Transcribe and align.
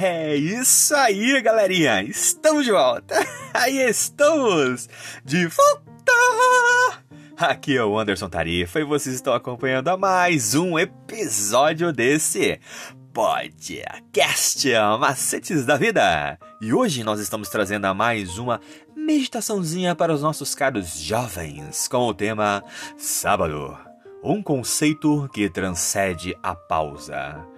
É 0.00 0.36
isso 0.36 0.94
aí, 0.94 1.40
galerinha! 1.42 2.04
Estamos 2.04 2.64
de 2.64 2.70
volta! 2.70 3.16
Aí 3.52 3.78
estamos! 3.78 4.88
De 5.24 5.48
volta! 5.48 7.02
Aqui 7.36 7.76
é 7.76 7.84
o 7.84 7.98
Anderson 7.98 8.28
Tarifa 8.28 8.78
e 8.78 8.84
vocês 8.84 9.16
estão 9.16 9.34
acompanhando 9.34 9.88
a 9.88 9.96
mais 9.96 10.54
um 10.54 10.78
episódio 10.78 11.92
desse 11.92 12.60
podcast 13.12 14.68
Macetes 15.00 15.66
da 15.66 15.76
Vida. 15.76 16.38
E 16.60 16.72
hoje 16.72 17.02
nós 17.02 17.18
estamos 17.18 17.48
trazendo 17.48 17.86
a 17.86 17.92
mais 17.92 18.38
uma 18.38 18.60
meditaçãozinha 18.94 19.96
para 19.96 20.14
os 20.14 20.22
nossos 20.22 20.54
caros 20.54 20.96
jovens 20.96 21.88
com 21.88 22.06
o 22.06 22.14
tema 22.14 22.62
Sábado. 22.96 23.76
Um 24.22 24.44
conceito 24.44 25.28
que 25.32 25.50
transcende 25.50 26.36
a 26.40 26.54
pausa. 26.54 27.57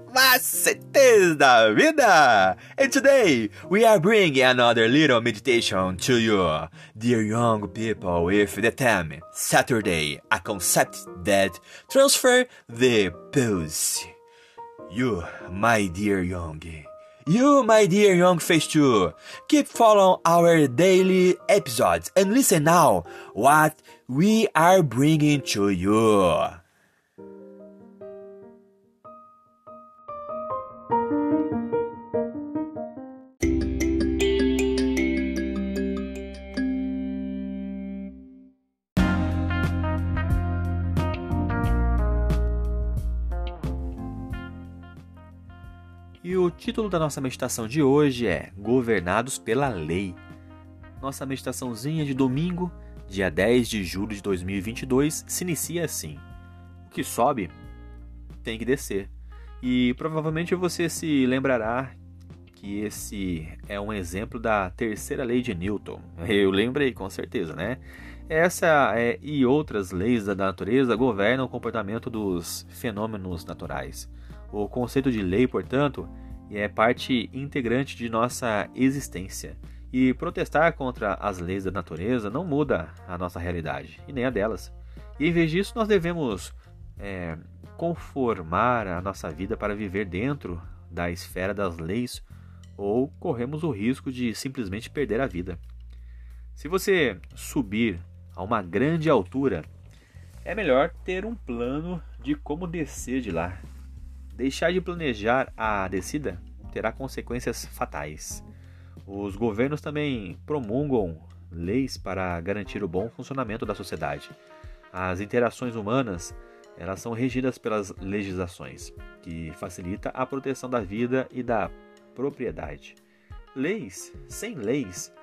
Macetes 0.13 1.37
da 1.37 1.73
Vida! 1.73 2.57
And 2.77 2.91
today 2.91 3.49
we 3.69 3.85
are 3.85 3.99
bringing 3.99 4.43
another 4.43 4.87
little 4.89 5.21
meditation 5.21 5.95
to 5.97 6.19
you, 6.19 6.67
dear 6.97 7.21
young 7.21 7.67
people, 7.69 8.25
with 8.25 8.55
the 8.55 8.71
theme 8.71 9.21
Saturday, 9.31 10.19
a 10.29 10.39
concept 10.39 10.97
that 11.23 11.57
transfer 11.89 12.45
the 12.67 13.09
pulse. 13.31 14.05
You, 14.91 15.23
my 15.49 15.87
dear 15.87 16.21
young, 16.21 16.61
you, 17.25 17.63
my 17.63 17.85
dear 17.85 18.13
young 18.13 18.39
face 18.39 18.67
too, 18.67 19.13
keep 19.47 19.67
following 19.67 20.19
our 20.25 20.67
daily 20.67 21.37
episodes 21.47 22.11
and 22.17 22.33
listen 22.33 22.65
now 22.65 23.05
what 23.33 23.81
we 24.09 24.47
are 24.55 24.83
bringing 24.83 25.41
to 25.41 25.69
you. 25.69 26.60
E 46.31 46.37
o 46.37 46.49
título 46.49 46.87
da 46.87 46.97
nossa 46.97 47.19
meditação 47.19 47.67
de 47.67 47.83
hoje 47.83 48.25
é 48.25 48.53
Governados 48.57 49.37
pela 49.37 49.67
Lei. 49.67 50.15
Nossa 51.01 51.25
meditaçãozinha 51.25 52.05
de 52.05 52.13
domingo, 52.13 52.71
dia 53.05 53.29
10 53.29 53.67
de 53.67 53.83
julho 53.83 54.15
de 54.15 54.21
2022, 54.21 55.25
se 55.27 55.43
inicia 55.43 55.83
assim: 55.83 56.17
O 56.85 56.89
que 56.89 57.03
sobe 57.03 57.49
tem 58.41 58.57
que 58.57 58.63
descer. 58.63 59.09
E 59.61 59.93
provavelmente 59.95 60.55
você 60.55 60.87
se 60.87 61.25
lembrará 61.25 61.91
que 62.55 62.79
esse 62.79 63.45
é 63.67 63.77
um 63.77 63.91
exemplo 63.91 64.39
da 64.39 64.69
terceira 64.69 65.25
lei 65.25 65.41
de 65.41 65.53
Newton. 65.53 65.99
Eu 66.29 66.49
lembrei, 66.49 66.93
com 66.93 67.09
certeza, 67.09 67.53
né? 67.53 67.77
Essa 68.29 68.93
é, 68.95 69.19
e 69.21 69.45
outras 69.45 69.91
leis 69.91 70.23
da 70.23 70.33
natureza 70.33 70.95
governam 70.95 71.43
o 71.43 71.49
comportamento 71.49 72.09
dos 72.09 72.65
fenômenos 72.69 73.43
naturais. 73.43 74.09
O 74.49 74.69
conceito 74.69 75.11
de 75.11 75.21
lei, 75.21 75.45
portanto, 75.45 76.07
é 76.57 76.67
parte 76.67 77.29
integrante 77.33 77.95
de 77.95 78.09
nossa 78.09 78.69
existência. 78.75 79.57
E 79.93 80.13
protestar 80.13 80.73
contra 80.73 81.15
as 81.15 81.39
leis 81.39 81.65
da 81.65 81.71
natureza 81.71 82.29
não 82.29 82.45
muda 82.45 82.89
a 83.07 83.17
nossa 83.17 83.39
realidade, 83.39 83.99
e 84.07 84.13
nem 84.13 84.25
a 84.25 84.29
delas. 84.29 84.71
E 85.19 85.27
em 85.27 85.31
vez 85.31 85.51
disso, 85.51 85.73
nós 85.75 85.87
devemos 85.87 86.53
é, 86.97 87.37
conformar 87.77 88.87
a 88.87 89.01
nossa 89.01 89.29
vida 89.29 89.57
para 89.57 89.75
viver 89.75 90.05
dentro 90.05 90.61
da 90.89 91.09
esfera 91.09 91.53
das 91.53 91.77
leis, 91.77 92.23
ou 92.77 93.09
corremos 93.19 93.63
o 93.63 93.71
risco 93.71 94.11
de 94.11 94.33
simplesmente 94.33 94.89
perder 94.89 95.19
a 95.19 95.27
vida. 95.27 95.59
Se 96.55 96.67
você 96.67 97.19
subir 97.35 97.99
a 98.35 98.43
uma 98.43 98.61
grande 98.61 99.09
altura, 99.09 99.63
é 100.43 100.55
melhor 100.55 100.91
ter 101.03 101.25
um 101.25 101.35
plano 101.35 102.01
de 102.21 102.35
como 102.35 102.67
descer 102.67 103.21
de 103.21 103.31
lá. 103.31 103.59
Deixar 104.33 104.71
de 104.71 104.81
planejar 104.81 105.51
a 105.55 105.87
descida 105.87 106.41
terá 106.71 106.91
consequências 106.91 107.65
fatais. 107.65 108.43
Os 109.05 109.35
governos 109.35 109.81
também 109.81 110.37
promulgam 110.45 111.17
leis 111.51 111.97
para 111.97 112.39
garantir 112.39 112.83
o 112.83 112.87
bom 112.87 113.09
funcionamento 113.09 113.65
da 113.65 113.75
sociedade. 113.75 114.29
As 114.91 115.19
interações 115.19 115.75
humanas 115.75 116.33
elas 116.77 117.01
são 117.01 117.13
regidas 117.13 117.57
pelas 117.57 117.93
legislações, 117.97 118.93
que 119.21 119.51
facilita 119.51 120.09
a 120.09 120.25
proteção 120.25 120.69
da 120.69 120.79
vida 120.79 121.27
e 121.31 121.43
da 121.43 121.69
propriedade. 122.15 122.95
Leis, 123.55 124.13
sem 124.27 124.55
leis, 124.55 125.13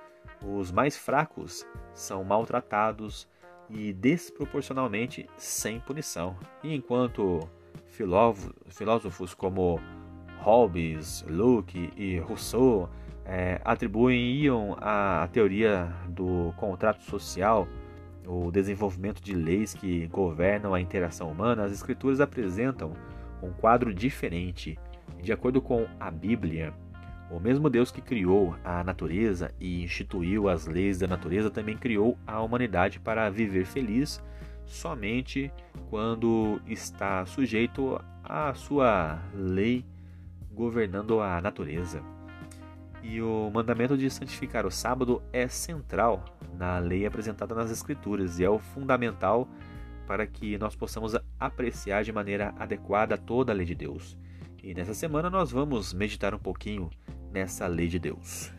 os 0.45 0.71
mais 0.71 0.95
fracos 0.95 1.65
são 1.93 2.23
maltratados 2.23 3.27
e 3.69 3.91
desproporcionalmente 3.91 5.27
sem 5.35 5.79
punição. 5.79 6.37
E 6.63 6.73
enquanto 6.73 7.49
filósofos 8.69 9.33
como 9.33 9.79
Hobbes, 10.39 11.25
Locke 11.27 11.91
e 11.97 12.17
Rousseau 12.19 12.89
é, 13.25 13.61
atribuíam 13.63 14.75
à 14.79 15.27
teoria 15.31 15.93
do 16.07 16.53
contrato 16.57 17.03
social 17.03 17.67
o 18.25 18.51
desenvolvimento 18.51 19.21
de 19.21 19.33
leis 19.33 19.73
que 19.73 20.07
governam 20.07 20.73
a 20.73 20.79
interação 20.79 21.31
humana, 21.31 21.63
as 21.63 21.71
escrituras 21.71 22.21
apresentam 22.21 22.93
um 23.41 23.51
quadro 23.51 23.93
diferente. 23.93 24.77
De 25.21 25.33
acordo 25.33 25.61
com 25.61 25.87
a 25.99 26.11
Bíblia, 26.11 26.73
o 27.31 27.39
mesmo 27.39 27.69
Deus 27.69 27.91
que 27.91 28.01
criou 28.01 28.55
a 28.63 28.83
natureza 28.83 29.51
e 29.59 29.83
instituiu 29.83 30.47
as 30.47 30.67
leis 30.67 30.99
da 30.99 31.07
natureza 31.07 31.49
também 31.49 31.75
criou 31.75 32.17
a 32.25 32.41
humanidade 32.41 32.99
para 32.99 33.29
viver 33.29 33.65
feliz 33.65 34.23
somente 34.69 35.51
quando 35.89 36.61
está 36.65 37.25
sujeito 37.25 37.99
à 38.23 38.53
sua 38.53 39.19
lei 39.33 39.83
governando 40.51 41.19
a 41.19 41.41
natureza. 41.41 42.01
E 43.01 43.21
o 43.21 43.49
mandamento 43.53 43.97
de 43.97 44.09
santificar 44.09 44.65
o 44.65 44.71
sábado 44.71 45.21
é 45.33 45.47
central 45.47 46.23
na 46.53 46.77
lei 46.77 47.05
apresentada 47.05 47.55
nas 47.55 47.71
Escrituras 47.71 48.39
e 48.39 48.43
é 48.43 48.49
o 48.49 48.59
fundamental 48.59 49.47
para 50.05 50.27
que 50.27 50.57
nós 50.57 50.75
possamos 50.75 51.15
apreciar 51.39 52.03
de 52.03 52.11
maneira 52.11 52.53
adequada 52.57 53.17
toda 53.17 53.51
a 53.51 53.55
lei 53.55 53.65
de 53.65 53.75
Deus. 53.75 54.17
E 54.61 54.73
nessa 54.73 54.93
semana 54.93 55.29
nós 55.29 55.51
vamos 55.51 55.93
meditar 55.93 56.33
um 56.35 56.39
pouquinho 56.39 56.89
nessa 57.31 57.65
lei 57.67 57.87
de 57.87 57.99
Deus. 57.99 58.58